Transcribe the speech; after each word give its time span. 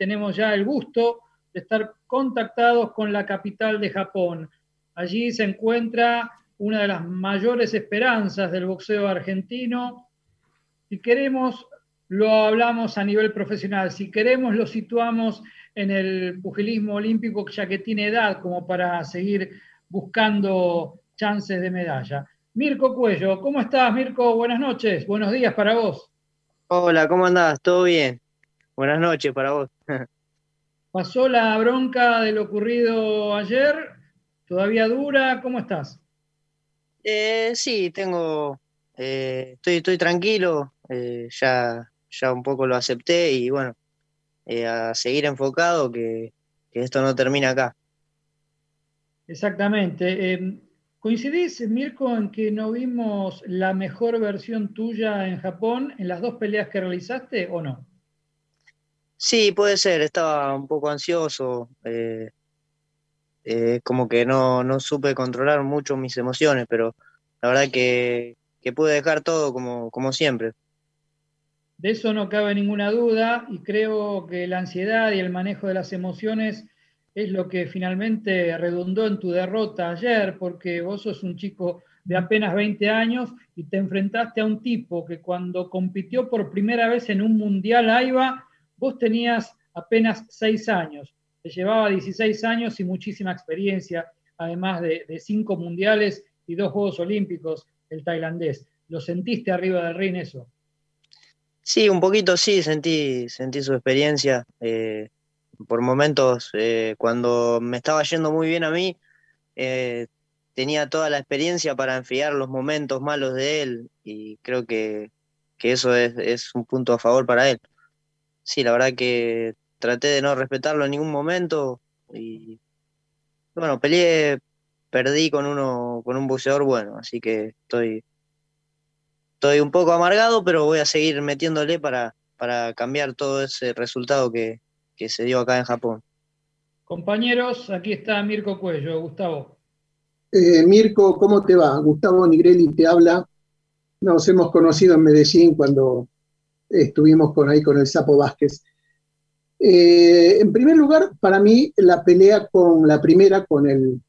tenemos 0.00 0.34
ya 0.34 0.54
el 0.54 0.64
gusto 0.64 1.20
de 1.52 1.60
estar 1.60 1.92
contactados 2.06 2.92
con 2.92 3.12
la 3.12 3.26
capital 3.26 3.78
de 3.78 3.90
Japón. 3.90 4.48
Allí 4.94 5.30
se 5.30 5.44
encuentra 5.44 6.30
una 6.56 6.80
de 6.80 6.88
las 6.88 7.06
mayores 7.06 7.74
esperanzas 7.74 8.50
del 8.50 8.64
boxeo 8.64 9.06
argentino. 9.06 10.08
Si 10.88 11.00
queremos, 11.00 11.66
lo 12.08 12.30
hablamos 12.32 12.96
a 12.96 13.04
nivel 13.04 13.34
profesional. 13.34 13.90
Si 13.90 14.10
queremos, 14.10 14.54
lo 14.54 14.66
situamos 14.66 15.42
en 15.74 15.90
el 15.90 16.40
pugilismo 16.40 16.94
olímpico, 16.94 17.46
ya 17.50 17.68
que 17.68 17.80
tiene 17.80 18.06
edad 18.06 18.40
como 18.40 18.66
para 18.66 19.04
seguir 19.04 19.60
buscando 19.90 21.00
chances 21.14 21.60
de 21.60 21.70
medalla. 21.70 22.26
Mirko 22.54 22.94
Cuello, 22.94 23.38
¿cómo 23.42 23.60
estás, 23.60 23.92
Mirko? 23.92 24.34
Buenas 24.34 24.60
noches, 24.60 25.06
buenos 25.06 25.30
días 25.30 25.52
para 25.52 25.74
vos. 25.74 26.10
Hola, 26.68 27.06
¿cómo 27.06 27.26
andás? 27.26 27.60
¿Todo 27.60 27.82
bien? 27.82 28.18
Buenas 28.80 28.98
noches 28.98 29.34
para 29.34 29.52
vos. 29.52 29.68
¿Pasó 30.90 31.28
la 31.28 31.58
bronca 31.58 32.22
de 32.22 32.32
lo 32.32 32.44
ocurrido 32.44 33.34
ayer? 33.36 33.74
¿Todavía 34.48 34.88
dura? 34.88 35.42
¿Cómo 35.42 35.58
estás? 35.58 36.00
Eh, 37.04 37.52
sí, 37.54 37.90
tengo, 37.90 38.58
eh, 38.96 39.50
estoy, 39.56 39.74
estoy 39.74 39.98
tranquilo, 39.98 40.72
eh, 40.88 41.28
ya, 41.30 41.92
ya 42.10 42.32
un 42.32 42.42
poco 42.42 42.66
lo 42.66 42.74
acepté 42.74 43.30
y 43.32 43.50
bueno, 43.50 43.74
eh, 44.46 44.66
a 44.66 44.94
seguir 44.94 45.26
enfocado 45.26 45.92
que, 45.92 46.32
que, 46.72 46.80
esto 46.80 47.02
no 47.02 47.14
termina 47.14 47.50
acá. 47.50 47.76
Exactamente. 49.26 50.58
¿Coincidís, 51.00 51.60
Mirko, 51.68 52.16
en 52.16 52.30
que 52.30 52.50
no 52.50 52.72
vimos 52.72 53.42
la 53.46 53.74
mejor 53.74 54.18
versión 54.18 54.72
tuya 54.72 55.28
en 55.28 55.38
Japón 55.38 55.92
en 55.98 56.08
las 56.08 56.22
dos 56.22 56.36
peleas 56.36 56.70
que 56.70 56.80
realizaste 56.80 57.46
o 57.46 57.60
no? 57.60 57.89
Sí, 59.22 59.52
puede 59.52 59.76
ser, 59.76 60.00
estaba 60.00 60.54
un 60.54 60.66
poco 60.66 60.88
ansioso, 60.88 61.68
eh, 61.84 62.30
eh, 63.44 63.80
como 63.84 64.08
que 64.08 64.24
no, 64.24 64.64
no, 64.64 64.80
supe 64.80 65.14
controlar 65.14 65.62
mucho 65.62 65.94
mis 65.94 66.16
emociones, 66.16 66.64
pero 66.66 66.94
la 67.42 67.50
verdad 67.50 67.70
que, 67.70 68.38
que 68.62 68.72
pude 68.72 68.94
dejar 68.94 69.20
todo 69.20 69.52
como, 69.52 69.90
como 69.90 70.14
siempre. 70.14 70.52
De 71.76 71.90
eso 71.90 72.14
no 72.14 72.30
cabe 72.30 72.54
ninguna 72.54 72.90
duda 72.90 73.46
y 73.50 73.58
creo 73.58 74.26
que 74.26 74.46
la 74.46 74.60
ansiedad 74.60 75.12
y 75.12 75.18
el 75.18 75.28
manejo 75.28 75.66
de 75.66 75.74
las 75.74 75.92
emociones 75.92 76.64
es 77.14 77.28
lo 77.28 77.46
que 77.46 77.66
finalmente 77.66 78.56
redundó 78.56 79.06
en 79.06 79.20
tu 79.20 79.32
derrota 79.32 79.90
ayer, 79.90 80.38
porque 80.38 80.80
vos 80.80 81.02
sos 81.02 81.22
un 81.22 81.36
chico 81.36 81.82
de 82.04 82.16
apenas 82.16 82.54
20 82.54 82.88
años 82.88 83.28
y 83.54 83.64
te 83.64 83.76
enfrentaste 83.76 84.40
a 84.40 84.46
un 84.46 84.62
tipo 84.62 85.04
que 85.04 85.20
cuando 85.20 85.68
compitió 85.68 86.30
por 86.30 86.50
primera 86.50 86.88
vez 86.88 87.10
en 87.10 87.20
un 87.20 87.36
mundial 87.36 87.90
AIBA, 87.90 88.46
Vos 88.80 88.98
tenías 88.98 89.54
apenas 89.74 90.24
seis 90.30 90.66
años, 90.70 91.14
te 91.42 91.50
llevaba 91.50 91.90
16 91.90 92.44
años 92.44 92.80
y 92.80 92.84
muchísima 92.84 93.30
experiencia, 93.30 94.10
además 94.38 94.80
de, 94.80 95.04
cinco 95.18 95.54
mundiales 95.56 96.24
y 96.46 96.54
dos 96.54 96.72
Juegos 96.72 96.98
Olímpicos, 96.98 97.66
el 97.90 98.02
tailandés. 98.02 98.66
¿Lo 98.88 98.98
sentiste 99.00 99.52
arriba 99.52 99.86
del 99.86 99.96
ring 99.96 100.16
eso? 100.16 100.46
Sí, 101.60 101.90
un 101.90 102.00
poquito 102.00 102.38
sí, 102.38 102.62
sentí, 102.62 103.28
sentí 103.28 103.62
su 103.62 103.74
experiencia. 103.74 104.46
Eh, 104.60 105.10
por 105.68 105.82
momentos, 105.82 106.48
eh, 106.54 106.94
cuando 106.96 107.58
me 107.60 107.76
estaba 107.76 108.02
yendo 108.02 108.32
muy 108.32 108.48
bien 108.48 108.64
a 108.64 108.70
mí, 108.70 108.96
eh, 109.56 110.06
tenía 110.54 110.88
toda 110.88 111.10
la 111.10 111.18
experiencia 111.18 111.76
para 111.76 111.96
enfriar 111.96 112.32
los 112.32 112.48
momentos 112.48 113.02
malos 113.02 113.34
de 113.34 113.60
él 113.60 113.90
y 114.04 114.38
creo 114.38 114.64
que, 114.64 115.10
que 115.58 115.72
eso 115.72 115.94
es, 115.94 116.14
es, 116.16 116.54
un 116.54 116.64
punto 116.64 116.94
a 116.94 116.98
favor 116.98 117.26
para 117.26 117.50
él 117.50 117.60
sí, 118.50 118.64
la 118.64 118.72
verdad 118.72 118.94
que 118.94 119.54
traté 119.78 120.08
de 120.08 120.22
no 120.22 120.34
respetarlo 120.34 120.84
en 120.84 120.90
ningún 120.90 121.12
momento 121.12 121.80
y 122.12 122.58
bueno, 123.54 123.78
peleé, 123.78 124.40
perdí 124.90 125.30
con 125.30 125.46
uno, 125.46 126.02
con 126.04 126.16
un 126.16 126.26
buceador 126.26 126.64
bueno, 126.64 126.96
así 126.98 127.20
que 127.20 127.54
estoy, 127.62 128.02
estoy 129.34 129.60
un 129.60 129.70
poco 129.70 129.92
amargado, 129.92 130.42
pero 130.42 130.64
voy 130.64 130.80
a 130.80 130.84
seguir 130.84 131.22
metiéndole 131.22 131.78
para, 131.78 132.16
para 132.36 132.74
cambiar 132.74 133.14
todo 133.14 133.44
ese 133.44 133.72
resultado 133.72 134.32
que, 134.32 134.60
que 134.96 135.08
se 135.08 135.22
dio 135.22 135.38
acá 135.38 135.58
en 135.58 135.64
Japón. 135.64 136.02
Compañeros, 136.84 137.70
aquí 137.70 137.92
está 137.92 138.20
Mirko 138.24 138.58
Cuello, 138.58 139.00
Gustavo. 139.00 139.58
Eh, 140.32 140.66
Mirko, 140.66 141.16
¿cómo 141.16 141.44
te 141.44 141.54
va? 141.54 141.78
Gustavo 141.78 142.26
Nigrelli 142.26 142.74
te 142.74 142.84
habla. 142.84 143.24
Nos 144.00 144.26
hemos 144.28 144.50
conocido 144.50 144.96
en 144.96 145.02
Medellín 145.04 145.54
cuando 145.54 146.08
estuvimos 146.70 147.34
ahí 147.48 147.62
con 147.62 147.78
el 147.78 147.86
Sapo 147.86 148.16
Vázquez. 148.16 148.62
Eh, 149.58 150.38
en 150.40 150.52
primer 150.52 150.76
lugar, 150.76 151.12
para 151.20 151.40
mí, 151.40 151.72
la 151.76 152.02
pelea 152.02 152.46
con 152.46 152.86
la 152.86 153.00
primera, 153.00 153.44
con 153.44 153.68
el, 153.68 154.00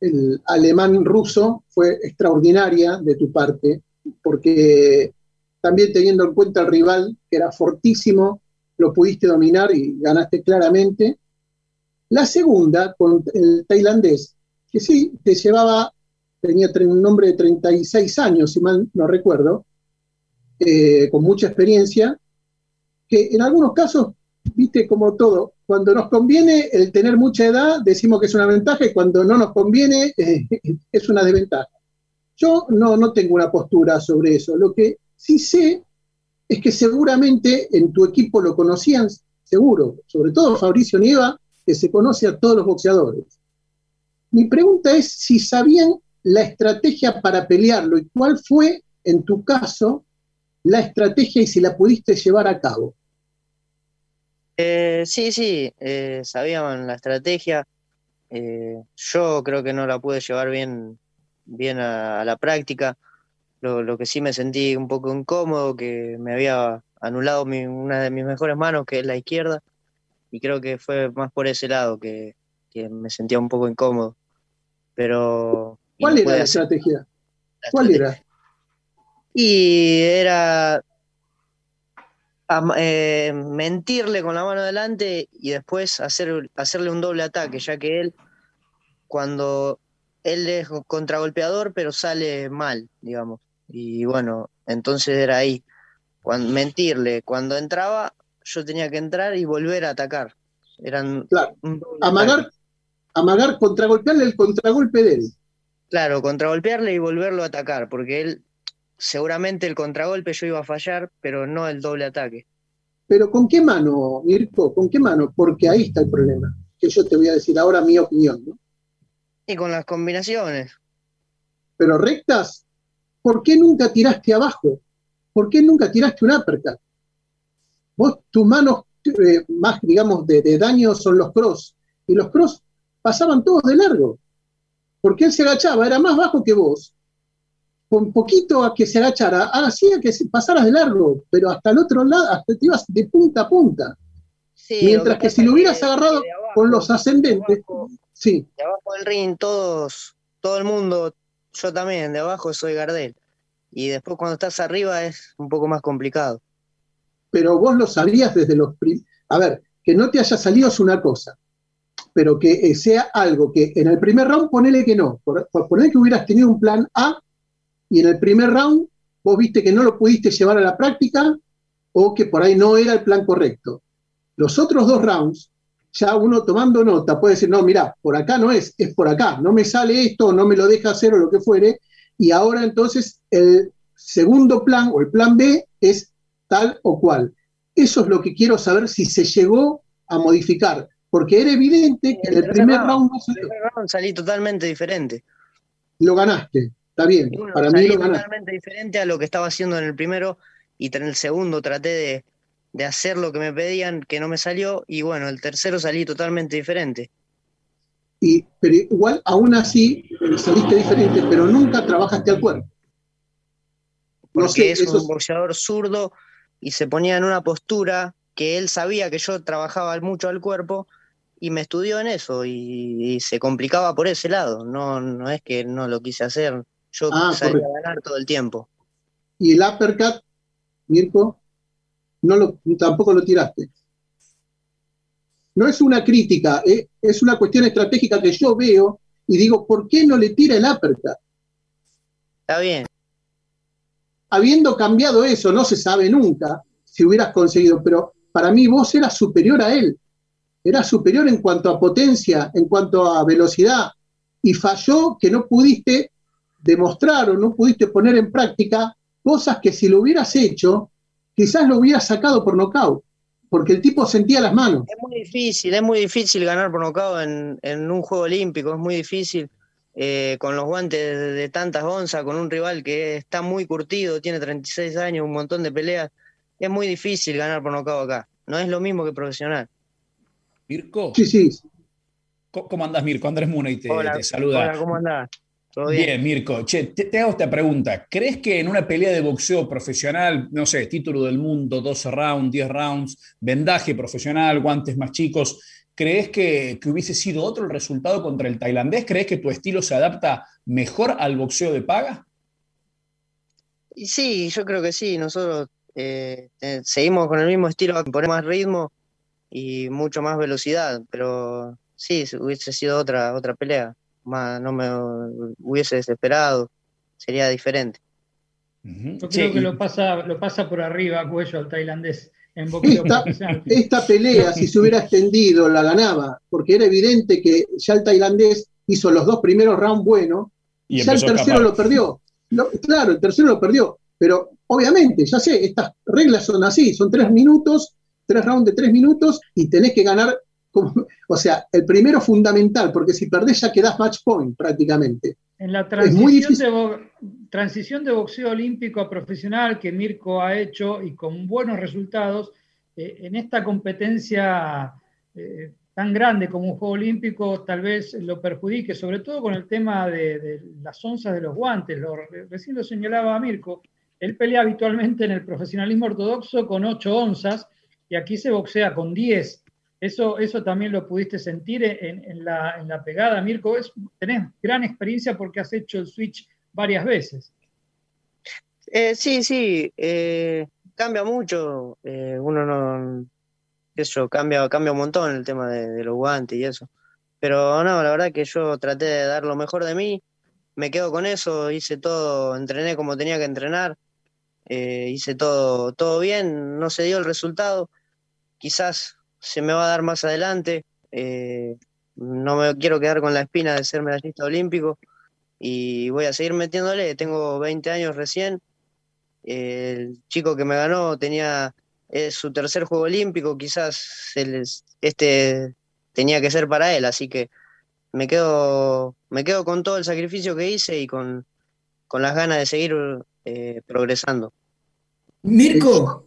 el 0.00 0.40
alemán 0.46 1.04
ruso, 1.04 1.64
fue 1.68 1.98
extraordinaria 2.02 2.98
de 2.98 3.16
tu 3.16 3.32
parte, 3.32 3.82
porque 4.22 5.12
también 5.60 5.92
teniendo 5.92 6.24
en 6.24 6.34
cuenta 6.34 6.60
el 6.60 6.68
rival, 6.68 7.16
que 7.28 7.38
era 7.38 7.50
fortísimo, 7.50 8.40
lo 8.76 8.92
pudiste 8.92 9.26
dominar 9.26 9.74
y 9.74 9.96
ganaste 9.98 10.42
claramente. 10.42 11.18
La 12.10 12.26
segunda, 12.26 12.94
con 12.96 13.24
el 13.32 13.64
tailandés, 13.66 14.36
que 14.70 14.78
sí, 14.78 15.12
te 15.22 15.34
llevaba, 15.34 15.92
tenía 16.40 16.68
un 16.80 17.00
nombre 17.00 17.28
de 17.28 17.32
36 17.32 18.18
años, 18.18 18.52
si 18.52 18.60
mal 18.60 18.88
no 18.92 19.06
recuerdo, 19.06 19.64
eh, 20.58 21.08
con 21.10 21.22
mucha 21.22 21.48
experiencia, 21.48 22.18
que 23.08 23.28
en 23.32 23.42
algunos 23.42 23.72
casos, 23.72 24.08
viste 24.54 24.86
como 24.86 25.14
todo, 25.14 25.54
cuando 25.66 25.94
nos 25.94 26.08
conviene 26.08 26.68
el 26.72 26.92
tener 26.92 27.16
mucha 27.16 27.46
edad, 27.46 27.80
decimos 27.84 28.20
que 28.20 28.26
es 28.26 28.34
una 28.34 28.46
ventaja 28.46 28.84
y 28.84 28.92
cuando 28.92 29.24
no 29.24 29.38
nos 29.38 29.52
conviene 29.52 30.12
eh, 30.16 30.46
es 30.92 31.08
una 31.08 31.24
desventaja. 31.24 31.68
Yo 32.36 32.66
no, 32.70 32.96
no 32.96 33.12
tengo 33.12 33.34
una 33.34 33.50
postura 33.50 34.00
sobre 34.00 34.36
eso. 34.36 34.56
Lo 34.56 34.74
que 34.74 34.98
sí 35.16 35.38
sé 35.38 35.82
es 36.48 36.60
que 36.60 36.72
seguramente 36.72 37.68
en 37.72 37.92
tu 37.92 38.04
equipo 38.04 38.40
lo 38.40 38.54
conocían, 38.54 39.08
seguro, 39.44 39.96
sobre 40.06 40.32
todo 40.32 40.56
Fabricio 40.56 40.98
Nieva, 40.98 41.38
que 41.64 41.74
se 41.74 41.90
conoce 41.90 42.26
a 42.26 42.38
todos 42.38 42.56
los 42.56 42.66
boxeadores. 42.66 43.24
Mi 44.30 44.46
pregunta 44.46 44.96
es 44.96 45.12
si 45.12 45.38
sabían 45.38 45.94
la 46.24 46.42
estrategia 46.42 47.20
para 47.20 47.46
pelearlo 47.46 47.98
y 47.98 48.08
cuál 48.08 48.38
fue, 48.38 48.82
en 49.04 49.22
tu 49.22 49.44
caso, 49.44 50.04
la 50.64 50.80
estrategia 50.80 51.42
y 51.42 51.46
si 51.46 51.60
la 51.60 51.76
pudiste 51.76 52.16
llevar 52.16 52.48
a 52.48 52.60
cabo. 52.60 52.94
Eh, 54.56 55.02
sí, 55.06 55.30
sí, 55.30 55.72
eh, 55.78 56.22
sabían 56.24 56.86
la 56.86 56.94
estrategia. 56.94 57.66
Eh, 58.30 58.82
yo 58.96 59.42
creo 59.44 59.62
que 59.62 59.72
no 59.72 59.86
la 59.86 59.98
pude 59.98 60.20
llevar 60.20 60.50
bien, 60.50 60.98
bien 61.44 61.78
a, 61.78 62.24
la 62.24 62.36
práctica. 62.36 62.96
Lo, 63.60 63.96
que 63.96 64.04
sí 64.04 64.20
me 64.20 64.32
sentí 64.32 64.76
un 64.76 64.88
poco 64.88 65.14
incómodo, 65.14 65.74
que 65.74 66.16
me 66.18 66.34
había 66.34 66.82
anulado 67.00 67.44
una 67.44 68.02
de 68.02 68.10
mis 68.10 68.24
mejores 68.24 68.56
manos, 68.56 68.84
que 68.84 68.98
es 68.98 69.06
la 69.06 69.16
izquierda, 69.16 69.62
y 70.30 70.38
creo 70.38 70.60
que 70.60 70.76
fue 70.76 71.10
más 71.12 71.32
por 71.32 71.46
ese 71.46 71.68
lado 71.68 71.98
que, 71.98 72.34
me 72.74 73.08
sentía 73.08 73.38
un 73.38 73.48
poco 73.48 73.68
incómodo. 73.68 74.16
Pero. 74.94 75.78
¿Cuál 75.98 76.18
era 76.18 76.32
la 76.32 76.44
estrategia? 76.44 77.06
¿Cuál 77.70 77.94
era? 77.94 78.23
Y 79.34 80.00
era 80.02 80.82
eh, 82.76 83.32
mentirle 83.34 84.22
con 84.22 84.34
la 84.34 84.44
mano 84.44 84.60
adelante 84.60 85.28
y 85.32 85.50
después 85.50 85.98
hacer, 86.00 86.50
hacerle 86.56 86.90
un 86.90 87.00
doble 87.00 87.24
ataque, 87.24 87.58
ya 87.58 87.76
que 87.78 88.00
él, 88.00 88.14
cuando 89.08 89.80
él 90.22 90.48
es 90.48 90.68
contragolpeador, 90.86 91.72
pero 91.72 91.90
sale 91.90 92.48
mal, 92.50 92.88
digamos. 93.00 93.40
Y 93.68 94.04
bueno, 94.04 94.50
entonces 94.66 95.16
era 95.16 95.38
ahí. 95.38 95.64
Cuando, 96.22 96.50
mentirle, 96.50 97.22
cuando 97.22 97.56
entraba, 97.56 98.14
yo 98.44 98.64
tenía 98.64 98.90
que 98.90 98.98
entrar 98.98 99.36
y 99.36 99.44
volver 99.44 99.84
a 99.84 99.90
atacar. 99.90 100.34
Eran 100.78 101.26
claro. 101.26 101.56
amagar, 102.00 102.50
amagar, 103.14 103.58
contragolpearle 103.58 104.24
el 104.24 104.36
contragolpe 104.36 105.02
de 105.02 105.14
él. 105.14 105.24
Claro, 105.90 106.22
contragolpearle 106.22 106.92
y 106.92 106.98
volverlo 106.98 107.42
a 107.42 107.46
atacar, 107.46 107.88
porque 107.88 108.20
él 108.20 108.42
seguramente 108.98 109.66
el 109.66 109.74
contragolpe 109.74 110.32
yo 110.32 110.46
iba 110.46 110.60
a 110.60 110.64
fallar, 110.64 111.10
pero 111.20 111.46
no 111.46 111.68
el 111.68 111.80
doble 111.80 112.04
ataque. 112.04 112.46
Pero 113.06 113.30
¿con 113.30 113.48
qué 113.48 113.60
mano, 113.60 114.22
Mirko? 114.24 114.74
¿Con 114.74 114.88
qué 114.88 114.98
mano? 114.98 115.32
Porque 115.34 115.68
ahí 115.68 115.82
está 115.84 116.00
el 116.00 116.10
problema, 116.10 116.56
que 116.78 116.88
yo 116.88 117.04
te 117.04 117.16
voy 117.16 117.28
a 117.28 117.34
decir 117.34 117.58
ahora 117.58 117.80
mi 117.80 117.98
opinión. 117.98 118.42
¿no? 118.46 118.58
Y 119.46 119.56
con 119.56 119.70
las 119.70 119.84
combinaciones. 119.84 120.72
Pero 121.76 121.98
rectas, 121.98 122.64
¿por 123.20 123.42
qué 123.42 123.56
nunca 123.56 123.92
tiraste 123.92 124.32
abajo? 124.32 124.80
¿Por 125.32 125.50
qué 125.50 125.62
nunca 125.62 125.90
tiraste 125.90 126.24
un 126.24 126.32
uppercut? 126.32 126.78
Vos, 127.96 128.18
tus 128.30 128.46
manos 128.46 128.84
eh, 129.04 129.44
más, 129.48 129.80
digamos, 129.82 130.26
de, 130.26 130.40
de 130.40 130.56
daño 130.56 130.94
son 130.94 131.18
los 131.18 131.32
cross. 131.32 131.76
Y 132.06 132.14
los 132.14 132.30
cross 132.30 132.62
pasaban 133.02 133.44
todos 133.44 133.62
de 133.64 133.76
largo. 133.76 134.18
Porque 135.00 135.26
él 135.26 135.32
se 135.32 135.42
agachaba, 135.42 135.86
era 135.86 135.98
más 135.98 136.16
bajo 136.16 136.42
que 136.42 136.54
vos 136.54 136.93
con 137.88 138.12
poquito 138.12 138.64
a 138.64 138.74
que 138.74 138.86
se 138.86 138.98
agachara, 138.98 139.44
hacía 139.52 140.00
que 140.00 140.10
pasaras 140.30 140.64
de 140.64 140.72
largo, 140.72 141.24
pero 141.30 141.50
hasta 141.50 141.70
el 141.70 141.78
otro 141.78 142.04
lado, 142.04 142.30
hasta 142.30 142.54
te 142.54 142.66
ibas 142.66 142.84
de 142.88 143.06
punta 143.06 143.42
a 143.42 143.48
punta. 143.48 143.96
Mientras 144.70 145.18
que, 145.18 145.30
si 145.30 145.42
lo 145.42 145.52
hubieras 145.52 145.82
agarrado 145.82 146.22
con 146.54 146.70
los 146.70 146.90
ascendentes, 146.90 147.60
sí. 148.12 148.48
De 148.56 148.64
abajo 148.64 148.92
del 148.96 149.06
ring, 149.06 149.36
todos, 149.38 150.16
todo 150.40 150.56
el 150.58 150.64
mundo, 150.64 151.14
yo 151.52 151.72
también, 151.72 152.12
de 152.12 152.20
abajo 152.20 152.52
soy 152.54 152.74
Gardel. 152.74 153.14
Y 153.70 153.88
después 153.88 154.16
cuando 154.16 154.34
estás 154.34 154.60
arriba 154.60 155.04
es 155.04 155.34
un 155.36 155.48
poco 155.48 155.68
más 155.68 155.82
complicado. 155.82 156.40
Pero 157.30 157.58
vos 157.58 157.74
lo 157.74 157.86
sabías 157.86 158.34
desde 158.34 158.56
los... 158.56 158.74
A 159.28 159.38
ver, 159.38 159.62
que 159.82 159.94
no 159.94 160.10
te 160.10 160.18
haya 160.18 160.36
salido 160.36 160.68
es 160.68 160.80
una 160.80 161.00
cosa, 161.02 161.36
pero 162.14 162.38
que 162.38 162.52
eh, 162.52 162.74
sea 162.74 163.08
algo 163.12 163.52
que 163.52 163.72
en 163.76 163.88
el 163.88 163.98
primer 163.98 164.26
round 164.26 164.50
ponele 164.50 164.84
que 164.84 164.96
no, 164.96 165.20
por, 165.22 165.48
poner 165.68 165.90
que 165.90 165.98
hubieras 165.98 166.24
tenido 166.24 166.48
un 166.48 166.58
plan 166.58 166.88
A 166.94 167.20
y 167.94 168.00
en 168.00 168.08
el 168.08 168.18
primer 168.18 168.50
round 168.50 168.88
vos 169.22 169.36
viste 169.36 169.62
que 169.62 169.70
no 169.70 169.84
lo 169.84 169.96
pudiste 169.96 170.28
llevar 170.32 170.58
a 170.58 170.62
la 170.62 170.76
práctica 170.76 171.38
o 171.92 172.12
que 172.12 172.26
por 172.26 172.42
ahí 172.42 172.56
no 172.56 172.76
era 172.76 172.94
el 172.94 173.04
plan 173.04 173.24
correcto. 173.24 173.82
Los 174.34 174.58
otros 174.58 174.88
dos 174.88 175.00
rounds, 175.00 175.48
ya 175.92 176.16
uno 176.16 176.42
tomando 176.42 176.82
nota 176.82 177.20
puede 177.20 177.34
decir, 177.34 177.48
no, 177.48 177.62
mira, 177.62 177.94
por 178.02 178.16
acá 178.16 178.36
no 178.36 178.50
es, 178.50 178.74
es 178.78 178.92
por 178.96 179.06
acá, 179.06 179.38
no 179.40 179.52
me 179.52 179.64
sale 179.64 180.06
esto, 180.06 180.32
no 180.32 180.44
me 180.44 180.56
lo 180.56 180.66
deja 180.66 180.90
hacer 180.90 181.14
o 181.14 181.18
lo 181.18 181.30
que 181.30 181.38
fuere, 181.38 181.78
y 182.18 182.32
ahora 182.32 182.64
entonces 182.64 183.20
el 183.30 183.72
segundo 183.94 184.64
plan 184.64 184.90
o 184.92 185.00
el 185.00 185.10
plan 185.10 185.36
B 185.36 185.64
es 185.80 186.10
tal 186.48 186.80
o 186.82 186.98
cual. 186.98 187.32
Eso 187.76 188.00
es 188.00 188.08
lo 188.08 188.20
que 188.20 188.34
quiero 188.34 188.58
saber 188.58 188.88
si 188.88 189.04
se 189.04 189.22
llegó 189.22 189.82
a 190.08 190.18
modificar, 190.18 190.88
porque 191.10 191.42
era 191.42 191.52
evidente 191.52 192.18
que 192.20 192.28
en 192.28 192.38
el 192.38 192.50
primer 192.50 192.80
round 192.80 193.12
no 193.12 193.20
salió. 193.20 193.48
salí 193.86 194.12
totalmente 194.12 194.66
diferente. 194.66 195.22
Lo 196.00 196.16
ganaste, 196.16 196.72
está 196.96 197.06
bien, 197.06 197.30
para 197.52 197.70
mí 197.70 197.88
lo 197.88 197.98
ganaste. 197.98 198.24
totalmente 198.24 198.52
diferente 198.52 198.98
a 198.98 199.04
lo 199.04 199.18
que 199.18 199.24
estaba 199.24 199.46
haciendo 199.46 199.78
en 199.78 199.84
el 199.84 199.94
primero 199.94 200.38
y 200.78 200.94
en 200.96 201.02
el 201.02 201.14
segundo 201.14 201.60
traté 201.60 201.88
de 201.88 202.24
de 202.74 202.84
hacer 202.84 203.16
lo 203.16 203.32
que 203.32 203.38
me 203.38 203.52
pedían, 203.52 204.02
que 204.02 204.18
no 204.18 204.26
me 204.26 204.36
salió, 204.36 204.84
y 204.88 205.02
bueno, 205.02 205.28
el 205.28 205.40
tercero 205.40 205.78
salí 205.78 206.04
totalmente 206.04 206.56
diferente. 206.56 207.08
Y, 208.20 208.44
pero 208.58 208.74
igual, 208.74 209.22
aún 209.24 209.54
así, 209.54 210.10
saliste 210.36 210.74
diferente, 210.74 211.22
pero 211.30 211.46
nunca 211.46 211.86
trabajaste 211.86 212.32
al 212.32 212.40
cuerpo. 212.40 212.68
Porque 214.32 214.72
es 214.72 214.80
un 214.80 215.06
boxeador 215.06 215.54
zurdo 215.54 216.12
y 216.58 216.72
se 216.72 216.88
ponía 216.88 217.16
en 217.16 217.22
una 217.22 217.42
postura 217.42 218.16
que 218.34 218.58
él 218.58 218.68
sabía 218.68 219.08
que 219.08 219.18
yo 219.18 219.44
trabajaba 219.44 219.98
mucho 220.00 220.28
al 220.28 220.40
cuerpo 220.40 220.88
y 221.38 221.50
me 221.50 221.60
estudió 221.60 222.00
en 222.00 222.08
eso 222.08 222.44
y, 222.44 223.20
se 223.20 223.38
complicaba 223.38 223.94
por 223.94 224.08
ese 224.08 224.28
lado. 224.28 224.64
No, 224.64 225.00
no 225.00 225.30
es 225.30 225.40
que 225.42 225.64
no 225.64 225.86
lo 225.86 226.00
quise 226.00 226.24
hacer, 226.24 226.64
yo 226.94 227.10
ah, 227.12 227.32
a 227.38 227.50
ganar 227.50 228.00
todo 228.02 228.16
el 228.16 228.24
tiempo. 228.24 228.68
¿Y 229.38 229.52
el 229.52 229.60
uppercut, 229.62 230.22
Mirko? 230.86 231.38
no 232.24 232.36
lo, 232.36 232.58
tampoco 232.78 233.12
lo 233.12 233.22
tiraste. 233.22 233.70
No 235.56 235.68
es 235.68 235.80
una 235.80 236.02
crítica, 236.02 236.62
¿eh? 236.66 236.88
es 237.00 237.22
una 237.22 237.38
cuestión 237.38 237.64
estratégica 237.64 238.20
que 238.20 238.32
yo 238.32 238.56
veo 238.56 239.00
y 239.26 239.36
digo, 239.36 239.66
¿por 239.66 239.86
qué 239.88 240.06
no 240.06 240.16
le 240.16 240.30
tira 240.30 240.56
el 240.56 240.64
uppercut? 240.64 241.16
Está 242.40 242.60
bien. 242.60 242.86
Habiendo 244.30 244.76
cambiado 244.76 245.24
eso, 245.24 245.52
no 245.52 245.64
se 245.64 245.76
sabe 245.76 246.08
nunca 246.10 246.62
si 246.84 247.04
hubieras 247.04 247.32
conseguido, 247.32 247.82
pero 247.82 248.14
para 248.32 248.50
mí 248.50 248.66
vos 248.66 248.94
eras 248.94 249.16
superior 249.16 249.62
a 249.62 249.74
él. 249.74 249.98
Eras 250.62 250.88
superior 250.88 251.28
en 251.28 251.42
cuanto 251.42 251.70
a 251.70 251.78
potencia, 251.78 252.50
en 252.54 252.66
cuanto 252.66 253.04
a 253.04 253.24
velocidad, 253.24 253.90
y 254.42 254.54
falló 254.54 255.16
que 255.20 255.30
no 255.30 255.46
pudiste 255.46 256.10
demostrar 256.64 257.30
o 257.30 257.34
no 257.34 257.54
pudiste 257.54 257.88
poner 257.88 258.16
en 258.16 258.32
práctica 258.32 258.96
cosas 259.22 259.58
que 259.62 259.72
si 259.72 259.88
lo 259.88 260.00
hubieras 260.00 260.34
hecho, 260.34 260.90
quizás 261.34 261.68
lo 261.68 261.78
hubiera 261.78 262.00
sacado 262.00 262.42
por 262.42 262.56
nocaut, 262.56 263.04
porque 263.50 263.74
el 263.74 263.82
tipo 263.82 264.06
sentía 264.06 264.40
las 264.40 264.54
manos. 264.54 264.84
Es 264.88 264.96
muy 265.00 265.20
difícil, 265.20 265.74
es 265.74 265.82
muy 265.82 266.00
difícil 266.00 266.44
ganar 266.44 266.70
por 266.70 266.80
nocaut 266.80 267.20
en, 267.20 267.90
un 267.90 268.02
juego 268.02 268.24
olímpico, 268.24 268.72
es 268.72 268.78
muy 268.78 268.96
difícil. 268.96 269.48
Eh, 269.96 270.38
con 270.40 270.56
los 270.56 270.64
guantes 270.64 270.98
de, 270.98 271.48
tantas 271.50 271.84
onzas, 271.84 272.24
con 272.24 272.34
un 272.34 272.50
rival 272.50 272.82
que 272.82 273.16
está 273.16 273.42
muy 273.42 273.64
curtido, 273.64 274.20
tiene 274.20 274.40
36 274.40 274.96
años, 274.96 275.24
un 275.24 275.32
montón 275.32 275.62
de 275.62 275.70
peleas, 275.70 276.10
es 276.58 276.68
muy 276.68 276.88
difícil 276.88 277.36
ganar 277.36 277.62
por 277.62 277.70
nocaut 277.70 278.10
acá. 278.10 278.28
No 278.46 278.58
es 278.58 278.68
lo 278.68 278.80
mismo 278.80 279.04
que 279.04 279.12
profesional. 279.12 279.68
Mirko. 280.66 281.12
Sí, 281.14 281.26
sí. 281.26 281.50
¿Cómo 282.50 282.84
andás, 282.84 283.04
Mirko? 283.04 283.28
Andrés 283.28 283.48
Muney 283.48 283.76
te, 283.76 283.88
te 283.88 284.22
saluda. 284.22 284.60
Hola, 284.60 284.78
¿cómo 284.78 284.96
andás? 284.96 285.28
Bien? 285.90 286.22
Mirko. 286.22 286.64
Che, 286.64 286.84
te, 286.86 287.18
hago 287.18 287.30
esta 287.30 287.50
pregunta. 287.50 288.06
¿Crees 288.08 288.38
que 288.38 288.60
en 288.60 288.68
una 288.68 288.86
pelea 288.86 289.12
de 289.12 289.20
boxeo 289.20 289.68
profesional, 289.68 290.48
no 290.52 290.66
sé, 290.66 290.86
título 290.86 291.22
del 291.22 291.38
mundo, 291.38 291.80
12 291.80 292.10
rounds, 292.10 292.52
10 292.52 292.68
rounds, 292.68 293.36
vendaje 293.40 293.94
profesional, 293.94 294.60
guantes 294.60 294.96
más 294.96 295.10
chicos, 295.10 295.60
¿crees 295.94 296.28
que, 296.30 296.78
hubiese 296.86 297.14
sido 297.14 297.42
otro 297.42 297.64
el 297.64 297.70
resultado 297.70 298.22
contra 298.22 298.48
el 298.48 298.58
tailandés? 298.58 299.04
¿Crees 299.04 299.26
que 299.26 299.38
tu 299.38 299.50
estilo 299.50 299.82
se 299.82 299.94
adapta 299.94 300.46
mejor 300.64 301.16
al 301.18 301.36
boxeo 301.36 301.72
de 301.72 301.82
paga? 301.82 302.26
Sí, 303.96 304.48
yo 304.50 304.64
creo 304.64 304.82
que 304.82 304.92
sí. 304.92 305.18
Nosotros 305.18 305.68
eh, 305.94 306.48
eh, 306.60 306.80
seguimos 306.84 307.28
con 307.28 307.40
el 307.40 307.46
mismo 307.46 307.68
estilo, 307.68 308.02
ponemos 308.04 308.36
más 308.36 308.44
ritmo 308.44 308.92
y 309.50 309.88
mucho 309.90 310.22
más 310.22 310.36
velocidad, 310.36 311.02
pero 311.10 311.78
sí, 311.96 312.24
hubiese 312.40 312.72
sido 312.72 312.98
otra, 312.98 313.34
otra 313.34 313.54
pelea 313.54 313.94
no 314.24 314.72
me 314.72 314.88
hubiese 315.62 315.96
desesperado, 315.96 316.70
sería 317.16 317.48
diferente. 317.48 318.00
Yo 318.82 319.28
creo 319.28 319.52
que 319.52 319.60
lo 319.60 319.78
pasa, 319.78 320.16
lo 320.26 320.38
pasa 320.38 320.68
por 320.68 320.82
arriba 320.82 321.28
cuello 321.28 321.58
al 321.58 321.68
tailandés 321.68 322.30
en 322.54 322.68
esta, 322.68 323.24
esta 323.66 324.06
pelea, 324.06 324.52
si 324.52 324.68
se 324.68 324.78
hubiera 324.78 325.00
extendido, 325.00 325.68
la 325.68 325.82
ganaba, 325.82 326.40
porque 326.48 326.76
era 326.76 326.84
evidente 326.84 327.42
que 327.42 327.64
ya 327.76 327.94
el 327.94 328.04
tailandés 328.04 328.68
hizo 328.86 329.10
los 329.10 329.26
dos 329.26 329.40
primeros 329.40 329.78
rounds 329.78 330.04
buenos, 330.04 330.48
y 330.86 331.02
ya 331.02 331.12
el 331.12 331.24
tercero 331.24 331.60
lo 331.60 331.74
perdió. 331.74 332.20
claro, 332.82 333.12
el 333.12 333.20
tercero 333.20 333.48
lo 333.48 333.60
perdió, 333.60 333.98
pero 334.16 334.50
obviamente, 334.68 335.26
ya 335.26 335.40
sé, 335.40 335.64
estas 335.64 335.92
reglas 336.06 336.46
son 336.46 336.62
así, 336.62 336.94
son 336.94 337.10
tres 337.10 337.30
minutos, 337.30 337.94
tres 338.26 338.44
rounds 338.44 338.66
de 338.66 338.72
tres 338.72 338.92
minutos, 338.92 339.40
y 339.54 339.68
tenés 339.68 339.92
que 339.92 340.04
ganar 340.04 340.38
o 341.28 341.36
sea, 341.36 341.66
el 341.72 341.84
primero 341.84 342.20
fundamental, 342.20 342.92
porque 342.92 343.12
si 343.12 343.28
perdés 343.28 343.60
ya 343.60 343.72
quedás 343.72 343.98
match 343.98 344.18
point 344.24 344.56
prácticamente. 344.56 345.36
En 345.58 345.72
la 345.72 345.88
transición, 345.88 346.54
de, 346.54 346.98
transición 347.48 348.04
de 348.04 348.12
boxeo 348.12 348.50
olímpico 348.50 349.00
a 349.00 349.08
profesional 349.08 349.78
que 349.78 349.92
Mirko 349.92 350.42
ha 350.42 350.58
hecho 350.58 351.00
y 351.02 351.14
con 351.14 351.46
buenos 351.46 351.78
resultados, 351.78 352.52
eh, 352.96 353.18
en 353.22 353.36
esta 353.36 353.62
competencia 353.62 354.92
eh, 355.34 355.72
tan 355.94 356.12
grande 356.12 356.48
como 356.48 356.72
un 356.72 356.78
juego 356.78 356.94
olímpico 356.94 357.62
tal 357.62 357.80
vez 357.80 358.14
lo 358.14 358.40
perjudique, 358.40 358.94
sobre 358.94 359.20
todo 359.20 359.42
con 359.42 359.54
el 359.54 359.66
tema 359.66 360.08
de, 360.08 360.60
las 360.82 361.04
onzas 361.04 361.34
de 361.34 361.40
los 361.40 361.54
guantes. 361.54 361.98
Lo, 361.98 362.16
recién 362.50 362.76
lo 362.76 362.82
señalaba 362.82 363.38
Mirko, 363.38 363.82
él 364.18 364.36
pelea 364.36 364.62
habitualmente 364.62 365.24
en 365.24 365.32
el 365.32 365.44
profesionalismo 365.44 366.06
ortodoxo 366.06 366.66
con 366.66 366.84
8 366.84 367.16
onzas 367.16 367.68
y 368.08 368.16
aquí 368.16 368.36
se 368.36 368.50
boxea 368.50 368.94
con 368.94 369.14
10. 369.14 369.63
Eso, 370.04 370.38
eso 370.38 370.62
también 370.62 370.92
lo 370.92 371.08
pudiste 371.08 371.38
sentir 371.38 371.82
en, 371.82 372.44
la, 372.44 373.02
pegada, 373.02 373.40
Mirko. 373.40 373.78
Es, 373.78 373.90
tenés 374.18 374.50
gran 374.62 374.84
experiencia 374.84 375.34
porque 375.34 375.60
has 375.60 375.72
hecho 375.72 375.98
el 375.98 376.06
switch 376.06 376.46
varias 376.74 377.06
veces. 377.06 377.54
Eh, 378.88 379.14
sí, 379.14 379.42
sí, 379.42 379.90
eh, 379.96 380.66
cambia 380.94 381.24
mucho. 381.24 381.96
Eh, 382.02 382.36
uno 382.38 382.66
no, 382.66 383.26
eso 383.96 384.28
cambia, 384.28 384.68
cambia 384.68 384.92
un 384.92 384.98
montón 384.98 385.36
el 385.36 385.42
tema 385.42 385.70
de, 385.70 386.04
los 386.04 386.16
guantes 386.16 386.58
y 386.58 386.64
eso. 386.66 386.90
Pero 387.40 387.82
no, 387.82 388.02
la 388.02 388.10
verdad 388.10 388.30
que 388.30 388.44
yo 388.44 388.76
traté 388.76 389.06
de 389.06 389.24
dar 389.24 389.46
lo 389.46 389.56
mejor 389.56 389.86
de 389.86 389.94
mí. 389.94 390.22
Me 390.74 390.90
quedo 390.90 391.12
con 391.12 391.24
eso, 391.24 391.70
hice 391.70 391.96
todo, 391.96 392.56
entrené 392.56 392.94
como 392.94 393.16
tenía 393.16 393.38
que 393.38 393.44
entrenar, 393.44 393.96
hice 394.68 395.34
todo, 395.34 395.94
todo 395.94 396.20
bien, 396.20 396.78
no 396.78 396.90
se 396.90 397.04
dio 397.04 397.16
el 397.16 397.24
resultado. 397.24 397.88
Quizás 398.58 399.16
se 399.44 399.62
me 399.62 399.72
va 399.72 399.84
a 399.84 399.88
dar 399.88 400.02
más 400.02 400.24
adelante. 400.24 400.84
Eh, 401.12 401.76
no 402.16 402.56
me 402.56 402.76
quiero 402.76 403.00
quedar 403.00 403.20
con 403.20 403.34
la 403.34 403.42
espina 403.42 403.74
de 403.74 403.84
ser 403.84 404.02
medallista 404.02 404.44
olímpico 404.44 404.98
y 405.58 406.10
voy 406.10 406.24
a 406.24 406.32
seguir 406.32 406.54
metiéndole. 406.54 407.14
Tengo 407.14 407.58
20 407.58 407.90
años 407.90 408.16
recién. 408.16 408.60
El 409.42 410.18
chico 410.28 410.56
que 410.56 410.64
me 410.64 410.76
ganó 410.76 411.18
tenía 411.18 411.74
su 412.30 412.52
tercer 412.52 412.84
juego 412.84 413.04
olímpico, 413.04 413.58
quizás 413.58 414.32
este 415.00 415.74
tenía 416.14 416.40
que 416.40 416.50
ser 416.50 416.68
para 416.68 416.96
él, 416.96 417.04
así 417.04 417.28
que 417.28 417.50
me 418.12 418.26
quedo, 418.26 419.16
me 419.28 419.44
quedo 419.44 419.64
con 419.64 419.82
todo 419.82 419.98
el 419.98 420.04
sacrificio 420.04 420.56
que 420.56 420.70
hice 420.70 420.98
y 421.00 421.06
con, 421.06 421.44
las 422.12 422.36
ganas 422.36 422.58
de 422.58 422.66
seguir 422.66 422.94
eh, 423.44 423.82
progresando. 423.86 424.52
Mirko, 425.42 426.24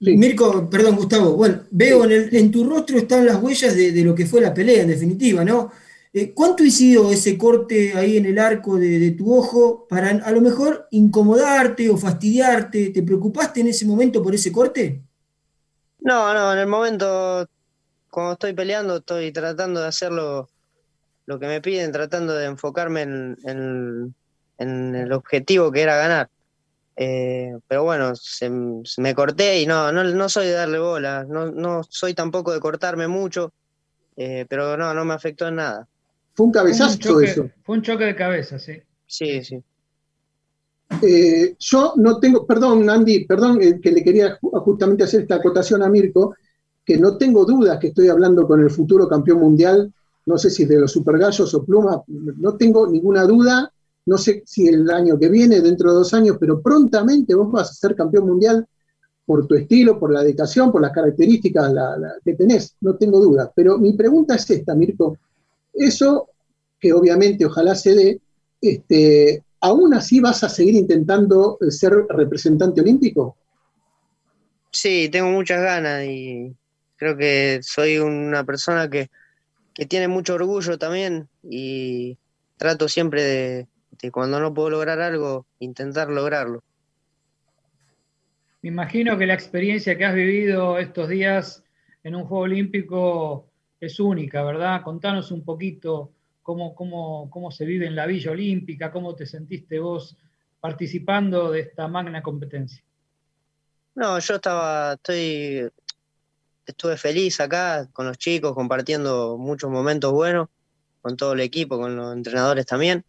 Mirko, 0.00 0.68
perdón, 0.68 0.96
Gustavo. 0.96 1.34
Bueno, 1.34 1.62
veo 1.70 2.04
en, 2.04 2.12
el, 2.12 2.36
en, 2.36 2.50
tu 2.50 2.64
rostro 2.64 2.98
están 2.98 3.24
las 3.24 3.42
huellas 3.42 3.74
de, 3.74 4.02
lo 4.02 4.14
que 4.14 4.26
fue 4.26 4.40
la 4.40 4.52
pelea, 4.52 4.82
en 4.82 4.88
definitiva, 4.88 5.44
¿no? 5.44 5.70
Eh, 6.12 6.32
¿Cuánto 6.32 6.62
hizo 6.62 7.10
ese 7.10 7.36
corte 7.36 7.92
ahí 7.94 8.16
en 8.18 8.26
el 8.26 8.38
arco 8.38 8.76
de, 8.76 9.10
tu 9.12 9.34
ojo 9.34 9.86
para 9.88 10.10
a 10.10 10.30
lo 10.30 10.40
mejor 10.40 10.86
incomodarte 10.90 11.90
o 11.90 11.96
fastidiarte? 11.96 12.90
¿Te 12.90 13.02
preocupaste 13.02 13.60
en 13.60 13.68
ese 13.68 13.84
momento 13.84 14.22
por 14.22 14.34
ese 14.34 14.52
corte? 14.52 15.02
No, 16.00 16.34
no, 16.34 16.52
en 16.52 16.58
el 16.58 16.66
momento 16.66 17.48
cuando 18.10 18.34
estoy 18.34 18.52
peleando 18.52 18.98
estoy 18.98 19.32
tratando 19.32 19.80
de 19.80 19.88
hacer 19.88 20.12
lo, 20.12 20.48
que 21.26 21.46
me 21.46 21.60
piden, 21.60 21.90
tratando 21.90 22.32
de 22.34 22.46
enfocarme 22.46 23.02
en, 23.02 24.14
el 24.58 25.12
objetivo 25.12 25.72
que 25.72 25.82
era 25.82 25.96
ganar. 25.96 26.30
Eh, 26.96 27.52
pero 27.66 27.84
bueno, 27.84 28.14
se, 28.14 28.48
me 28.50 29.14
corté 29.14 29.60
y 29.60 29.66
no, 29.66 29.90
no, 29.90 30.28
soy 30.28 30.46
de 30.46 30.52
darle 30.52 30.78
bola, 30.78 31.24
no, 31.28 31.50
no 31.50 31.82
soy 31.88 32.14
tampoco 32.14 32.52
de 32.52 32.60
cortarme 32.60 33.08
mucho, 33.08 33.52
eh, 34.16 34.46
pero 34.48 34.76
no, 34.76 34.94
no 34.94 35.04
me 35.04 35.14
afectó 35.14 35.48
en 35.48 35.56
nada. 35.56 35.88
Fue 36.34 36.46
un 36.46 36.52
cabezazo 36.52 37.20
eso. 37.20 37.50
Fue 37.64 37.76
un 37.76 37.82
choque 37.82 38.04
de 38.04 38.16
cabeza, 38.16 38.58
sí. 38.58 38.80
Sí, 39.06 39.42
sí. 39.42 39.62
Eh, 41.02 41.56
yo 41.58 41.94
no 41.96 42.18
tengo, 42.20 42.46
perdón, 42.46 42.88
Andy, 42.88 43.24
perdón, 43.24 43.58
que 43.58 43.90
le 43.90 44.04
quería 44.04 44.38
justamente 44.40 45.04
hacer 45.04 45.22
esta 45.22 45.36
acotación 45.36 45.82
a 45.82 45.88
Mirko, 45.88 46.36
que 46.84 46.98
no 46.98 47.16
tengo 47.16 47.44
dudas 47.44 47.78
que 47.78 47.88
estoy 47.88 48.08
hablando 48.08 48.46
con 48.46 48.60
el 48.60 48.70
futuro 48.70 49.08
campeón 49.08 49.40
mundial, 49.40 49.92
no 50.26 50.38
sé 50.38 50.50
si 50.50 50.64
de 50.64 50.80
los 50.80 50.92
supergallos 50.92 51.52
o 51.54 51.64
Pluma, 51.64 52.02
no 52.06 52.56
tengo 52.56 52.86
ninguna 52.86 53.24
duda, 53.24 53.72
no 54.06 54.18
sé 54.18 54.42
si 54.46 54.68
el 54.68 54.90
año 54.90 55.18
que 55.18 55.28
viene, 55.28 55.60
dentro 55.60 55.90
de 55.90 55.96
dos 55.96 56.14
años, 56.14 56.36
pero 56.38 56.60
prontamente 56.60 57.34
vos 57.34 57.50
vas 57.50 57.70
a 57.70 57.74
ser 57.74 57.94
campeón 57.94 58.26
mundial 58.26 58.66
por 59.24 59.46
tu 59.46 59.54
estilo, 59.54 59.98
por 59.98 60.12
la 60.12 60.22
dedicación, 60.22 60.70
por 60.70 60.82
las 60.82 60.92
características 60.92 61.72
que 62.24 62.34
tenés, 62.34 62.76
no 62.80 62.96
tengo 62.96 63.20
duda. 63.20 63.50
Pero 63.54 63.78
mi 63.78 63.94
pregunta 63.94 64.34
es 64.34 64.50
esta, 64.50 64.74
Mirko, 64.74 65.16
eso 65.72 66.28
que 66.78 66.92
obviamente 66.92 67.46
ojalá 67.46 67.74
se 67.74 67.94
dé, 67.94 68.20
este, 68.60 69.42
¿aún 69.60 69.94
así 69.94 70.20
vas 70.20 70.44
a 70.44 70.48
seguir 70.50 70.74
intentando 70.74 71.56
ser 71.70 71.92
representante 72.10 72.82
olímpico? 72.82 73.36
Sí, 74.70 75.08
tengo 75.10 75.30
muchas 75.30 75.62
ganas 75.62 76.04
y 76.04 76.54
Creo 76.96 77.16
que 77.16 77.60
soy 77.62 77.98
una 77.98 78.44
persona 78.44 78.88
que, 78.88 79.10
tiene 79.88 80.06
mucho 80.06 80.34
orgullo 80.34 80.78
también 80.78 81.28
y 81.42 82.16
trato 82.56 82.88
siempre 82.88 83.24
de, 83.24 83.66
cuando 84.12 84.40
no 84.40 84.52
puedo 84.52 84.70
lograr 84.70 85.00
algo, 85.00 85.46
intentar 85.58 86.08
lograrlo. 86.08 86.62
Me 88.62 88.68
imagino 88.68 89.18
que 89.18 89.26
la 89.26 89.34
experiencia 89.34 89.96
que 89.98 90.04
has 90.04 90.14
vivido 90.14 90.78
estos 90.78 91.08
días 91.08 91.62
en 92.02 92.14
un 92.14 92.24
Juego 92.24 92.44
Olímpico 92.44 93.50
es 93.80 94.00
única, 94.00 94.42
¿verdad? 94.42 94.82
Contanos 94.82 95.30
un 95.30 95.44
poquito 95.44 96.12
cómo, 96.42 96.74
cómo, 96.74 97.28
cómo 97.30 97.50
se 97.50 97.64
vive 97.64 97.86
en 97.86 97.96
la 97.96 98.06
Villa 98.06 98.30
Olímpica, 98.30 98.90
cómo 98.90 99.14
te 99.14 99.26
sentiste 99.26 99.78
vos 99.78 100.16
participando 100.60 101.50
de 101.50 101.60
esta 101.60 101.88
magna 101.88 102.22
competencia. 102.22 102.82
No, 103.94 104.18
yo 104.18 104.34
estaba, 104.36 104.94
estoy 104.94 105.68
estuve 106.66 106.96
feliz 106.96 107.40
acá 107.40 107.88
con 107.92 108.06
los 108.06 108.18
chicos, 108.18 108.54
compartiendo 108.54 109.36
muchos 109.36 109.70
momentos 109.70 110.12
buenos 110.12 110.48
con 111.02 111.16
todo 111.16 111.34
el 111.34 111.40
equipo, 111.40 111.78
con 111.78 111.96
los 111.96 112.14
entrenadores 112.14 112.64
también. 112.64 113.04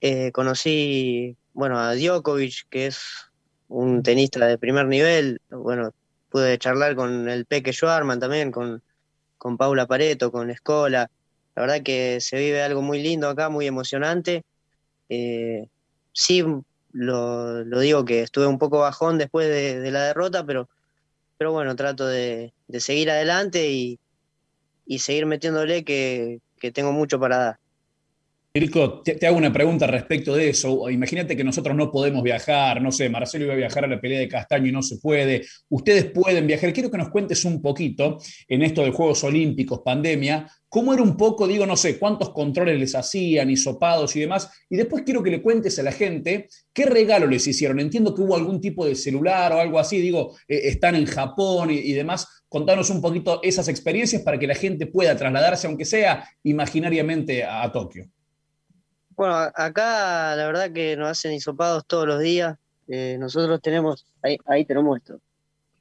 Eh, 0.00 0.32
conocí, 0.32 1.36
bueno, 1.52 1.78
a 1.78 1.94
Djokovic, 1.94 2.68
que 2.68 2.86
es 2.86 3.30
un 3.68 4.02
tenista 4.02 4.46
de 4.46 4.58
primer 4.58 4.86
nivel. 4.86 5.40
Bueno, 5.50 5.92
pude 6.28 6.58
charlar 6.58 6.94
con 6.96 7.28
el 7.28 7.46
Peque 7.46 7.72
Schwarman 7.72 8.20
también, 8.20 8.50
con, 8.50 8.82
con 9.38 9.56
Paula 9.56 9.86
Pareto, 9.86 10.32
con 10.32 10.50
Escola. 10.50 11.10
La 11.54 11.62
verdad 11.62 11.82
que 11.82 12.20
se 12.20 12.38
vive 12.38 12.62
algo 12.62 12.82
muy 12.82 13.02
lindo 13.02 13.28
acá, 13.28 13.48
muy 13.48 13.66
emocionante. 13.66 14.44
Eh, 15.08 15.68
sí, 16.12 16.44
lo, 16.92 17.64
digo 17.64 18.04
que 18.04 18.22
estuve 18.22 18.46
un 18.46 18.58
poco 18.58 18.80
bajón 18.80 19.18
después 19.18 19.48
de 19.48 19.90
la 19.90 20.04
derrota, 20.04 20.44
pero 20.44 20.68
pero 21.40 21.52
bueno, 21.52 21.74
trato 21.74 22.06
de, 22.06 22.52
seguir 22.80 23.10
adelante 23.10 23.70
y, 23.70 23.98
seguir 24.98 25.24
metiéndole 25.24 25.84
que, 25.84 26.42
tengo 26.74 26.92
mucho 26.92 27.18
para 27.18 27.38
dar. 27.38 27.59
Mirko, 28.52 29.00
te, 29.02 29.24
hago 29.28 29.36
una 29.36 29.52
pregunta 29.52 29.86
respecto 29.86 30.34
de 30.34 30.48
eso. 30.48 30.90
Imagínate 30.90 31.36
que 31.36 31.44
nosotros 31.44 31.76
no 31.76 31.88
podemos 31.92 32.20
viajar, 32.24 32.82
no 32.82 32.90
sé, 32.90 33.08
Marcelo 33.08 33.44
iba 33.44 33.54
a 33.54 33.56
viajar 33.56 33.84
a 33.84 33.86
la 33.86 34.00
pelea 34.00 34.18
de 34.18 34.26
Castaño 34.26 34.66
y 34.66 34.72
no 34.72 34.82
se 34.82 34.96
puede. 34.96 35.46
Ustedes 35.68 36.06
pueden 36.06 36.48
viajar. 36.48 36.72
Quiero 36.72 36.90
que 36.90 36.98
nos 36.98 37.10
cuentes 37.10 37.44
un 37.44 37.62
poquito 37.62 38.18
en 38.48 38.62
esto 38.62 38.82
de 38.82 38.90
Juegos 38.90 39.22
Olímpicos, 39.22 39.82
pandemia, 39.84 40.50
cómo 40.68 40.92
era 40.92 41.00
un 41.00 41.16
poco, 41.16 41.46
digo, 41.46 41.64
no 41.64 41.76
sé, 41.76 41.96
cuántos 41.96 42.30
controles 42.30 42.76
les 42.76 42.96
hacían, 42.96 43.50
hisopados 43.50 44.16
y 44.16 44.20
demás. 44.20 44.50
Y 44.68 44.76
después 44.76 45.04
quiero 45.04 45.22
que 45.22 45.30
le 45.30 45.42
cuentes 45.42 45.78
a 45.78 45.84
la 45.84 45.92
gente 45.92 46.48
qué 46.72 46.86
regalo 46.86 47.28
les 47.28 47.46
hicieron. 47.46 47.78
Entiendo 47.78 48.12
que 48.16 48.22
hubo 48.22 48.34
algún 48.34 48.60
tipo 48.60 48.84
de 48.84 48.96
celular 48.96 49.52
o 49.52 49.60
algo 49.60 49.78
así, 49.78 50.00
digo, 50.00 50.36
eh, 50.48 50.62
están 50.64 50.96
en 50.96 51.06
Japón 51.06 51.70
y, 51.70 51.92
demás. 51.92 52.26
Contanos 52.48 52.90
un 52.90 53.00
poquito 53.00 53.40
esas 53.44 53.68
experiencias 53.68 54.22
para 54.22 54.40
que 54.40 54.48
la 54.48 54.56
gente 54.56 54.86
pueda 54.88 55.16
trasladarse, 55.16 55.68
aunque 55.68 55.84
sea 55.84 56.24
imaginariamente, 56.42 57.44
a, 57.44 57.70
Tokio. 57.70 58.10
Bueno, 59.20 59.34
acá 59.34 60.34
la 60.34 60.46
verdad 60.46 60.72
que 60.72 60.96
nos 60.96 61.10
hacen 61.10 61.34
hisopados 61.34 61.84
todos 61.86 62.06
los 62.06 62.20
días. 62.20 62.56
Eh, 62.88 63.18
nosotros 63.20 63.60
tenemos, 63.60 64.06
ahí, 64.22 64.38
ahí 64.46 64.64
te 64.64 64.72
lo 64.72 64.82
muestro. 64.82 65.20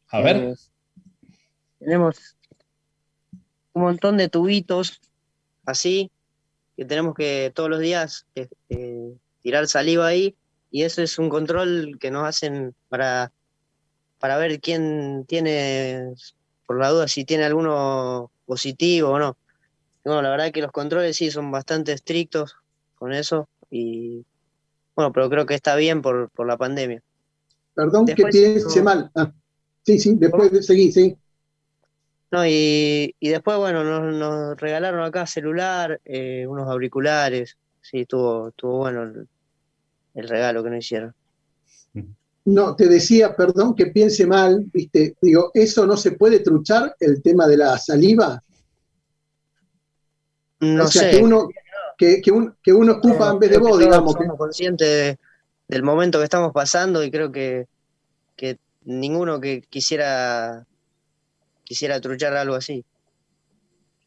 A 0.09 0.19
ver. 0.19 0.35
Eh, 0.35 0.55
tenemos 1.79 2.35
un 3.71 3.83
montón 3.83 4.17
de 4.17 4.27
tubitos 4.27 4.99
así, 5.65 6.11
que 6.75 6.83
tenemos 6.83 7.15
que 7.15 7.53
todos 7.55 7.69
los 7.69 7.79
días 7.79 8.25
este, 8.35 9.13
tirar 9.41 9.69
saliva 9.69 10.07
ahí, 10.07 10.35
y 10.69 10.83
eso 10.83 11.01
es 11.01 11.17
un 11.17 11.29
control 11.29 11.97
que 11.97 12.11
nos 12.11 12.27
hacen 12.27 12.75
para, 12.89 13.31
para 14.19 14.35
ver 14.35 14.59
quién 14.59 15.23
tiene, 15.29 16.13
por 16.65 16.77
la 16.77 16.89
duda, 16.89 17.07
si 17.07 17.23
tiene 17.23 17.45
alguno 17.45 18.31
positivo 18.45 19.11
o 19.11 19.19
no. 19.19 19.37
Bueno, 20.03 20.23
la 20.23 20.29
verdad 20.29 20.51
que 20.51 20.61
los 20.61 20.73
controles 20.73 21.15
sí 21.15 21.31
son 21.31 21.51
bastante 21.51 21.93
estrictos 21.93 22.57
con 22.99 23.13
eso, 23.13 23.47
y 23.71 24.25
bueno, 24.95 25.13
pero 25.13 25.29
creo 25.29 25.45
que 25.45 25.55
está 25.55 25.77
bien 25.77 26.01
por, 26.01 26.29
la 26.45 26.57
pandemia. 26.57 27.01
Perdón 27.73 28.05
que 28.05 28.15
piense 28.15 28.81
mal. 28.83 29.09
Ah, 29.15 29.31
sí, 29.85 29.97
sí, 29.97 30.15
después 30.17 30.51
de 30.51 30.61
seguir, 30.61 30.91
sí. 30.91 31.17
No, 32.31 32.45
y, 32.45 33.15
después, 33.21 33.57
bueno, 33.57 33.83
nos, 33.83 34.59
regalaron 34.59 35.01
acá 35.01 35.25
celular, 35.25 35.99
eh, 36.03 36.45
unos 36.45 36.67
auriculares. 36.69 37.57
Sí, 37.81 38.01
estuvo, 38.01 38.49
estuvo 38.49 38.79
bueno 38.79 39.03
el, 39.03 40.27
regalo 40.27 40.63
que 40.63 40.69
nos 40.69 40.79
hicieron. 40.79 41.15
No, 42.45 42.75
te 42.75 42.87
decía, 42.87 43.35
perdón 43.35 43.75
que 43.75 43.87
piense 43.87 44.27
mal, 44.27 44.65
viste, 44.73 45.15
digo, 45.21 45.51
¿eso 45.53 45.85
no 45.85 45.95
se 45.95 46.11
puede 46.11 46.39
truchar 46.39 46.95
el 46.99 47.21
tema 47.21 47.47
de 47.47 47.57
la 47.57 47.77
saliva? 47.77 48.43
No 50.59 50.87
sé. 50.87 51.11
Que 51.11 51.17
uno, 51.23 51.47
que, 51.99 52.21
que, 52.21 52.31
uno 52.73 52.93
ocupa 52.93 53.29
en 53.29 53.39
vez 53.39 53.51
de 53.51 53.57
vos, 53.57 53.77
digamos. 53.77 54.13
Somos 54.13 54.37
conscientes 54.37 55.17
del 55.67 55.83
momento 55.83 56.17
que 56.17 56.23
estamos 56.23 56.53
pasando 56.53 57.03
y 57.03 57.11
creo 57.11 57.29
que, 57.29 57.67
que 58.37 58.57
ninguno 58.85 59.41
que 59.41 59.61
quisiera 59.69 60.65
quisiera 61.65 61.99
truchar 61.99 62.35
algo 62.35 62.55
así. 62.55 62.83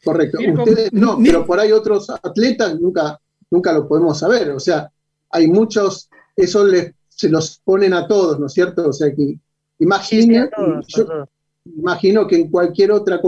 Correcto. 0.02 0.38
Ustedes 0.54 0.92
no, 0.92 1.18
pero 1.22 1.46
por 1.46 1.60
ahí 1.60 1.70
otros 1.70 2.08
atletas 2.10 2.80
nunca, 2.80 3.20
nunca 3.50 3.72
lo 3.74 3.86
podemos 3.86 4.18
saber. 4.18 4.50
O 4.50 4.58
sea, 4.58 4.90
hay 5.30 5.46
muchos, 5.46 6.08
eso 6.34 6.64
les, 6.64 6.92
se 7.08 7.28
los 7.28 7.60
ponen 7.62 7.92
a 7.92 8.08
todos, 8.08 8.40
¿no 8.40 8.46
es 8.46 8.54
cierto? 8.54 8.88
O 8.88 8.92
sea 8.92 9.14
que 9.14 9.38
imagina, 9.78 10.50
yo 10.88 11.26
imagino 11.76 12.26
que 12.26 12.36
en 12.36 12.50
cualquier 12.50 12.90
otra 12.90 13.20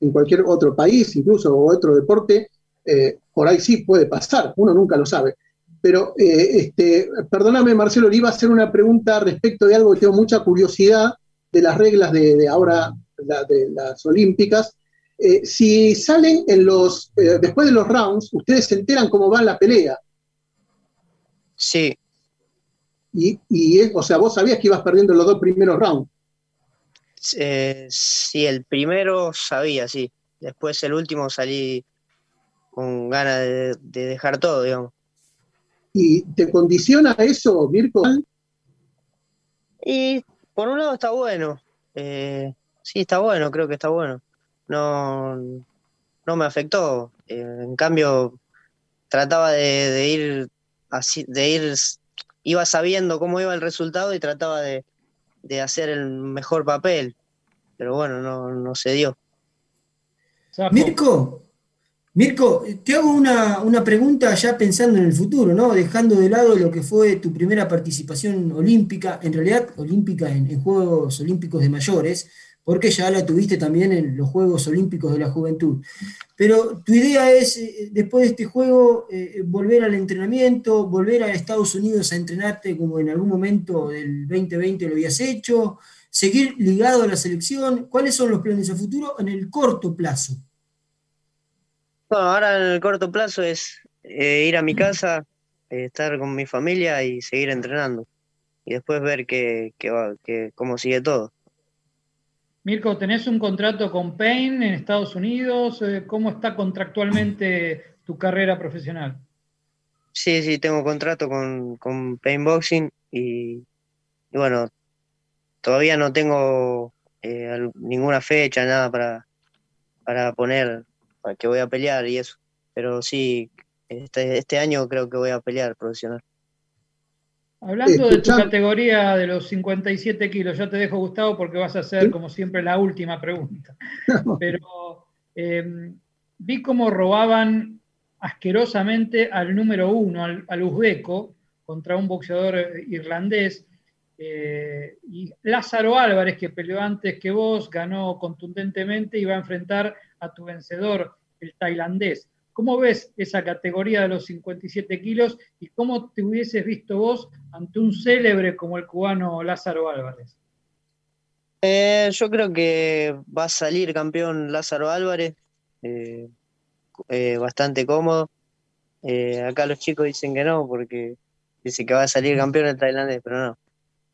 en 0.00 0.12
cualquier 0.12 0.42
otro 0.46 0.74
país, 0.74 1.14
incluso 1.16 1.54
o 1.54 1.74
otro 1.74 1.94
deporte, 1.96 2.50
eh, 2.84 3.18
por 3.32 3.48
ahí 3.48 3.60
sí 3.60 3.78
puede 3.78 4.06
pasar, 4.06 4.52
uno 4.56 4.74
nunca 4.74 4.96
lo 4.96 5.06
sabe. 5.06 5.36
Pero, 5.80 6.14
eh, 6.16 6.58
este, 6.58 7.08
perdóname, 7.30 7.74
Marcelo, 7.74 8.08
le 8.08 8.16
iba 8.16 8.28
a 8.28 8.32
hacer 8.32 8.50
una 8.50 8.72
pregunta 8.72 9.20
respecto 9.20 9.66
de 9.66 9.74
algo 9.74 9.92
que 9.92 10.00
tengo 10.00 10.14
mucha 10.14 10.40
curiosidad 10.40 11.12
de 11.52 11.62
las 11.62 11.76
reglas 11.76 12.12
de, 12.12 12.36
de 12.36 12.48
ahora 12.48 12.92
de 13.16 13.70
las 13.70 14.04
Olímpicas, 14.06 14.76
eh, 15.18 15.44
si 15.44 15.94
salen 15.94 16.44
en 16.48 16.64
los, 16.64 17.12
después 17.14 17.66
de 17.66 17.72
los 17.72 17.86
rounds, 17.86 18.30
ustedes 18.32 18.66
se 18.66 18.74
enteran 18.76 19.08
cómo 19.08 19.30
va 19.30 19.42
la 19.42 19.58
pelea. 19.58 19.98
Sí. 21.54 21.96
Y, 23.12 23.38
o 23.94 24.02
sea, 24.02 24.16
vos 24.16 24.34
sabías 24.34 24.58
que 24.58 24.66
ibas 24.66 24.82
perdiendo 24.82 25.14
los 25.14 25.26
dos 25.26 25.38
primeros 25.38 25.78
rounds. 25.78 26.10
Sí, 27.16 28.46
el 28.46 28.64
primero 28.64 29.32
sabía, 29.32 29.86
sí. 29.86 30.10
Después 30.40 30.82
el 30.82 30.92
último 30.92 31.30
salí 31.30 31.84
con 32.74 33.08
ganas 33.08 33.38
de, 33.38 33.76
dejar 33.82 34.38
todo, 34.38 34.64
digamos. 34.64 34.92
¿Y 35.92 36.22
te 36.22 36.50
condiciona 36.50 37.12
eso, 37.18 37.68
Mirko? 37.68 38.02
Y 39.80 40.24
por 40.54 40.66
un 40.66 40.78
lado 40.78 40.94
está 40.94 41.10
bueno. 41.10 41.60
Eh, 41.94 42.52
sí, 42.82 43.00
está 43.00 43.20
bueno, 43.20 43.50
creo 43.52 43.68
que 43.68 43.74
está 43.74 43.90
bueno. 43.90 44.20
No, 44.66 45.36
no 45.36 46.36
me 46.36 46.44
afectó. 46.44 47.12
Eh, 47.28 47.40
en 47.60 47.76
cambio, 47.76 48.40
trataba 49.08 49.52
de, 49.52 50.08
ir 50.08 50.48
así, 50.90 51.24
de 51.28 51.48
ir, 51.50 51.74
iba 52.42 52.64
sabiendo 52.66 53.20
cómo 53.20 53.40
iba 53.40 53.54
el 53.54 53.60
resultado 53.60 54.12
y 54.14 54.18
trataba 54.18 54.60
de, 54.62 54.84
hacer 55.62 55.90
el 55.90 56.10
mejor 56.10 56.64
papel. 56.64 57.14
Pero 57.76 57.94
bueno, 57.94 58.20
no, 58.20 58.50
no 58.50 58.74
se 58.74 58.92
dio. 58.92 59.16
Mirko, 60.72 61.43
Mirko, 62.16 62.64
te 62.84 62.94
hago 62.94 63.12
una, 63.12 63.82
pregunta 63.82 64.32
ya 64.36 64.56
pensando 64.56 64.98
en 64.98 65.06
el 65.06 65.12
futuro, 65.12 65.52
¿no? 65.52 65.74
Dejando 65.74 66.14
de 66.14 66.28
lado 66.28 66.54
lo 66.54 66.70
que 66.70 66.80
fue 66.80 67.16
tu 67.16 67.32
primera 67.32 67.66
participación 67.66 68.52
olímpica, 68.52 69.18
en 69.20 69.32
realidad 69.32 69.70
olímpica 69.76 70.30
en, 70.30 70.60
Juegos 70.60 71.18
Olímpicos 71.18 71.60
de 71.60 71.70
Mayores, 71.70 72.30
porque 72.62 72.92
ya 72.92 73.10
la 73.10 73.26
tuviste 73.26 73.56
también 73.56 73.90
en 73.90 74.16
los 74.16 74.30
Juegos 74.30 74.68
Olímpicos 74.68 75.12
de 75.12 75.18
la 75.18 75.32
Juventud. 75.32 75.84
Pero 76.36 76.84
tu 76.84 76.94
idea 76.94 77.32
es, 77.32 77.56
eh, 77.56 77.90
después 77.90 78.22
de 78.22 78.30
este 78.30 78.44
juego, 78.44 79.08
eh, 79.10 79.42
volver 79.44 79.82
al 79.82 79.94
entrenamiento, 79.94 80.86
volver 80.86 81.24
a 81.24 81.32
Estados 81.32 81.74
Unidos 81.74 82.12
a 82.12 82.16
entrenarte 82.16 82.76
como 82.76 83.00
en 83.00 83.10
algún 83.10 83.28
momento 83.28 83.88
del 83.88 84.28
2020 84.28 84.86
lo 84.86 84.92
habías 84.92 85.18
hecho, 85.18 85.80
seguir 86.10 86.54
ligado 86.58 87.02
a 87.02 87.08
la 87.08 87.16
selección. 87.16 87.88
¿Cuáles 87.90 88.14
son 88.14 88.30
los 88.30 88.40
planes 88.40 88.70
a 88.70 88.76
futuro 88.76 89.16
en 89.18 89.26
el 89.26 89.50
corto 89.50 89.96
plazo? 89.96 90.36
Ahora 92.10 92.56
en 92.56 92.72
el 92.72 92.80
corto 92.80 93.10
plazo 93.10 93.42
es 93.42 93.80
eh, 94.02 94.46
ir 94.48 94.56
a 94.56 94.62
mi 94.62 94.74
casa, 94.74 95.24
eh, 95.70 95.84
estar 95.84 96.18
con 96.18 96.34
mi 96.34 96.46
familia 96.46 97.02
y 97.02 97.20
seguir 97.22 97.50
entrenando. 97.50 98.06
Y 98.64 98.74
después 98.74 99.00
ver 99.02 99.26
qué, 99.26 99.72
va, 99.84 100.14
cómo 100.54 100.78
sigue 100.78 101.00
todo. 101.00 101.32
Mirko, 102.62 102.96
¿tenés 102.96 103.26
un 103.26 103.38
contrato 103.38 103.90
con 103.90 104.16
Payne 104.16 104.68
en 104.68 104.74
Estados 104.74 105.14
Unidos? 105.14 105.82
Eh, 105.82 106.04
¿Cómo 106.06 106.30
está 106.30 106.56
contractualmente 106.56 107.96
tu 108.04 108.16
carrera 108.16 108.58
profesional? 108.58 109.18
Sí, 110.12 110.42
sí, 110.42 110.58
tengo 110.58 110.82
contrato 110.82 111.28
con, 111.28 111.76
con 111.76 112.16
Pain 112.18 112.44
Boxing 112.44 112.90
y, 113.10 113.56
y, 113.56 113.64
bueno, 114.32 114.68
todavía 115.60 115.96
no 115.96 116.12
tengo 116.12 116.92
ninguna 117.74 118.20
fecha, 118.20 118.66
nada 118.66 118.90
para, 118.90 119.26
para 120.04 120.32
poner 120.34 120.84
que 121.38 121.46
voy 121.46 121.58
a 121.58 121.66
pelear 121.66 122.06
y 122.06 122.18
eso. 122.18 122.36
Pero 122.74 123.02
sí, 123.02 123.50
este, 123.88 124.38
este 124.38 124.58
año 124.58 124.88
creo 124.88 125.08
que 125.08 125.16
voy 125.16 125.30
a 125.30 125.40
pelear 125.40 125.76
profesional. 125.76 126.20
Hablando 127.66 128.10
de 128.10 128.18
tu 128.18 128.30
categoría 128.30 129.16
de 129.16 129.26
los 129.26 129.48
57 129.48 130.30
kilos, 130.30 130.58
ya 130.58 130.68
te 130.68 130.76
dejo 130.76 130.98
Gustavo 130.98 131.36
porque 131.36 131.56
vas 131.56 131.74
a 131.76 131.78
hacer 131.78 132.10
como 132.10 132.28
siempre 132.28 132.62
la 132.62 132.76
última 132.76 133.18
pregunta. 133.18 133.74
Pero 134.38 135.06
em, 135.34 135.96
vi 136.36 136.60
cómo 136.60 136.90
robaban 136.90 137.80
asquerosamente 138.18 139.30
al 139.32 139.54
número 139.54 139.90
uno, 139.90 140.24
al, 140.24 140.62
uzbeco, 140.62 141.34
contra 141.64 141.96
un 141.96 142.06
boxeador 142.06 142.56
eh, 142.58 142.84
irlandés. 142.88 143.66
Eh, 144.18 144.98
y 145.10 145.32
Lázaro 145.42 145.98
Álvarez, 145.98 146.36
que 146.36 146.50
peleó 146.50 146.80
antes 146.80 147.18
que 147.18 147.30
vos, 147.30 147.70
ganó 147.70 148.18
contundentemente 148.18 149.18
y 149.18 149.24
va 149.24 149.34
a 149.34 149.38
enfrentar 149.38 149.96
a 150.24 150.34
tu 150.34 150.44
vencedor, 150.44 151.16
el 151.40 151.54
tailandés. 151.58 152.28
¿Cómo 152.52 152.78
ves 152.78 153.12
esa 153.16 153.42
categoría 153.42 154.02
de 154.02 154.08
los 154.08 154.26
57 154.26 155.00
kilos 155.00 155.36
y 155.58 155.68
cómo 155.68 156.10
te 156.10 156.22
hubieses 156.22 156.64
visto 156.64 156.98
vos 156.98 157.28
ante 157.52 157.80
un 157.80 157.92
célebre 157.92 158.54
como 158.54 158.78
el 158.78 158.86
cubano 158.86 159.42
Lázaro 159.42 159.88
Álvarez? 159.88 160.36
Eh, 161.60 162.10
yo 162.12 162.30
creo 162.30 162.52
que 162.52 163.16
va 163.36 163.44
a 163.44 163.48
salir 163.48 163.92
campeón 163.92 164.52
Lázaro 164.52 164.90
Álvarez, 164.90 165.34
eh, 165.82 166.28
eh, 167.08 167.38
bastante 167.38 167.86
cómodo. 167.86 168.30
acá 169.48 169.66
los 169.66 169.78
chicos 169.78 170.06
dicen 170.06 170.34
que 170.34 170.44
no, 170.44 170.66
porque 170.68 171.16
dicen 171.64 171.86
que 171.86 171.94
va 171.94 172.04
a 172.04 172.08
salir 172.08 172.36
campeón 172.36 172.66
el 172.66 172.76
tailandés, 172.76 173.20
pero 173.24 173.38
no. 173.38 173.58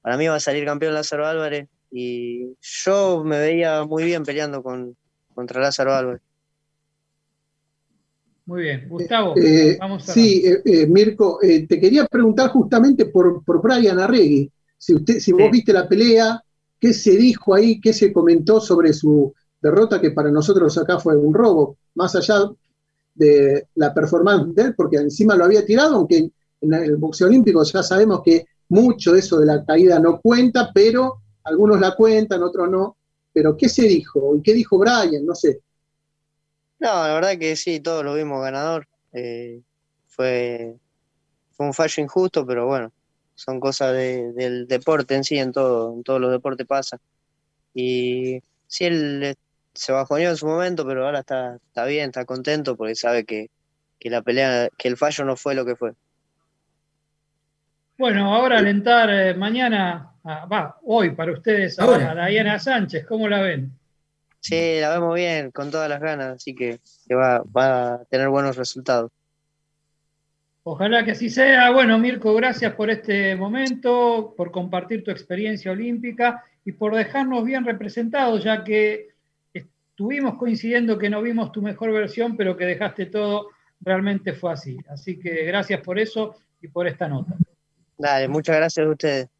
Para 0.01 0.17
mí 0.17 0.29
va 0.29 0.37
a 0.37 0.41
salir 0.41 0.65
campeón 0.65 0.95
Lázaro 0.95 1.27
Álvarez 1.27 1.69
y 1.91 2.57
yo 2.61 3.23
me 3.25 3.39
veía 3.39 3.85
muy 3.85 4.05
bien 4.05 4.25
peleando 4.25 4.63
con, 4.63 4.97
contra 5.41 5.63
Lázaro 5.63 5.95
Álvarez. 5.95 6.21
Muy 8.45 8.63
bien, 8.63 8.87
Gustavo, 8.89 9.35
eh, 9.39 9.79
vamos 9.81 10.07
a 10.07 10.13
Sí, 10.13 10.43
eh, 10.45 10.61
eh, 10.65 10.87
Mirko, 10.87 11.39
te 11.41 11.81
quería 11.81 12.05
preguntar 12.05 12.51
justamente 12.51 13.07
por, 13.07 13.43
por 13.43 13.63
Brian 13.63 13.99
Arregui. 13.99 14.51
Si, 14.77 14.95
usted, 14.95 15.19
si 15.19 15.33
vos 15.33 15.51
viste 15.51 15.73
la 15.73 15.89
pelea, 15.89 16.43
¿qué 16.79 16.93
se 16.93 17.13
dijo 17.13 17.55
ahí, 17.55 17.81
qué 17.81 17.95
se 17.95 18.13
comentó 18.13 18.61
sobre 18.61 18.93
su 18.93 19.33
derrota, 19.63 20.01
que 20.01 20.11
para 20.11 20.31
nosotros 20.31 20.77
acá 20.77 20.99
fue 20.99 21.17
un 21.17 21.33
robo, 21.33 21.79
más 21.95 22.15
allá 22.17 22.51
de 23.15 23.67
la 23.77 23.95
performance 23.95 24.55
de 24.55 24.63
él, 24.63 24.75
porque 24.75 24.97
encima 24.97 25.37
lo 25.37 25.45
había 25.45 25.65
tirado, 25.65 25.97
aunque 25.97 26.31
en 26.61 26.75
el 26.75 26.97
boxeo 26.97 27.29
olímpico 27.29 27.63
ya 27.63 27.83
sabemos 27.83 28.21
que 28.23 28.45
mucho 28.69 29.13
de 29.13 29.21
eso 29.21 29.39
de 29.39 29.47
la 29.47 29.65
caída 29.65 29.99
no 30.01 30.21
cuenta, 30.21 30.71
pero 30.75 31.23
algunos 31.45 31.81
la 31.81 31.95
cuentan, 31.95 32.43
otros 32.43 32.69
no. 32.71 32.97
Pero 33.33 33.57
¿qué 33.57 33.69
se 33.69 33.83
dijo? 33.83 34.37
¿Y 34.37 34.43
qué 34.43 34.55
dijo 34.55 34.79
Brian? 34.79 35.25
No 35.25 35.35
sé. 35.35 35.61
No, 36.79 36.89
la 36.89 37.15
verdad 37.15 37.39
que 37.39 37.57
sí, 37.57 37.81
todos 37.81 38.05
lo 38.05 38.15
vimos 38.15 38.43
ganador. 38.43 38.89
Eh, 39.13 39.61
fue, 40.07 40.77
fue 41.53 41.67
un 41.67 41.75
fallo 41.75 42.03
injusto, 42.03 42.47
pero 42.47 42.67
bueno, 42.67 42.93
son 43.35 43.61
cosas 43.61 43.95
del 43.95 44.67
deporte 44.67 45.15
en 45.15 45.25
sí, 45.25 45.39
en 45.39 45.53
todo, 45.53 45.95
en 45.95 46.03
todos 46.03 46.21
los 46.21 46.31
deportes 46.31 46.67
pasa. 46.67 46.99
Y 47.75 48.41
sí, 48.67 48.85
él 48.85 49.37
se 49.75 49.93
bajoneó 49.93 50.31
en 50.31 50.37
su 50.37 50.47
momento, 50.47 50.87
pero 50.87 51.07
ahora 51.07 51.21
está, 51.21 51.57
está 51.57 51.85
bien, 51.85 52.07
está 52.07 52.25
contento 52.25 52.77
porque 52.77 52.95
sabe 52.95 53.25
que, 53.25 53.51
la 54.03 54.23
pelea, 54.23 54.69
que 54.77 54.89
el 54.89 54.97
fallo 54.97 55.25
no 55.25 55.37
fue 55.37 55.55
lo 55.55 55.65
que 55.65 55.77
fue. 55.77 55.93
Bueno, 57.99 58.35
ahora 58.35 58.59
alentar 58.59 59.11
eh, 59.11 59.35
mañana, 59.35 60.10
va, 60.25 60.79
hoy 60.85 61.11
para 61.11 61.33
ustedes, 61.33 61.79
ahora, 61.79 62.13
a 62.13 62.27
Diana 62.27 62.59
Sánchez, 62.59 63.07
¿cómo 63.07 63.29
la 63.29 63.41
ven? 63.41 63.73
Sí, 64.41 64.81
la 64.81 64.91
vemos 64.91 65.15
bien, 65.15 65.51
con 65.51 65.71
todas 65.71 65.89
las 65.89 66.01
ganas, 66.01 66.37
así 66.37 66.55
que, 66.55 66.81
va, 67.13 67.43
a 67.55 68.05
tener 68.07 68.29
buenos 68.29 68.57
resultados. 68.57 69.11
Ojalá 70.63 71.05
que 71.05 71.13
así 71.13 71.31
sea. 71.31 71.71
Bueno, 71.71 71.99
Mirko, 71.99 72.35
gracias 72.35 72.75
por 72.75 72.91
este 72.91 73.35
momento, 73.37 74.35
por 74.37 74.51
compartir 74.51 75.05
tu 75.05 75.11
experiencia 75.11 75.73
olímpica 75.73 76.45
y 76.65 76.73
por 76.73 76.95
dejarnos 76.95 77.45
bien 77.45 77.65
representados, 77.65 78.45
ya 78.45 78.63
que 78.63 79.09
estuvimos 79.53 80.37
coincidiendo 80.37 80.99
que 80.99 81.11
no 81.11 81.23
vimos 81.23 81.53
tu 81.53 81.63
mejor 81.63 81.93
versión, 81.93 82.37
pero 82.37 82.57
que 82.57 82.65
dejaste 82.67 83.07
todo, 83.07 83.49
realmente 83.81 84.33
fue 84.33 84.53
así. 84.53 84.79
Así 84.89 85.19
que 85.19 85.45
gracias 85.45 85.81
por 85.81 85.99
eso 85.99 86.37
y 86.61 86.69
por 86.69 86.87
esta 86.87 87.09
nota. 87.09 87.35
Dale, 87.99 88.29
muchas 88.29 88.57
gracias 88.57 88.87
a 88.87 88.91
ustedes. 88.91 89.27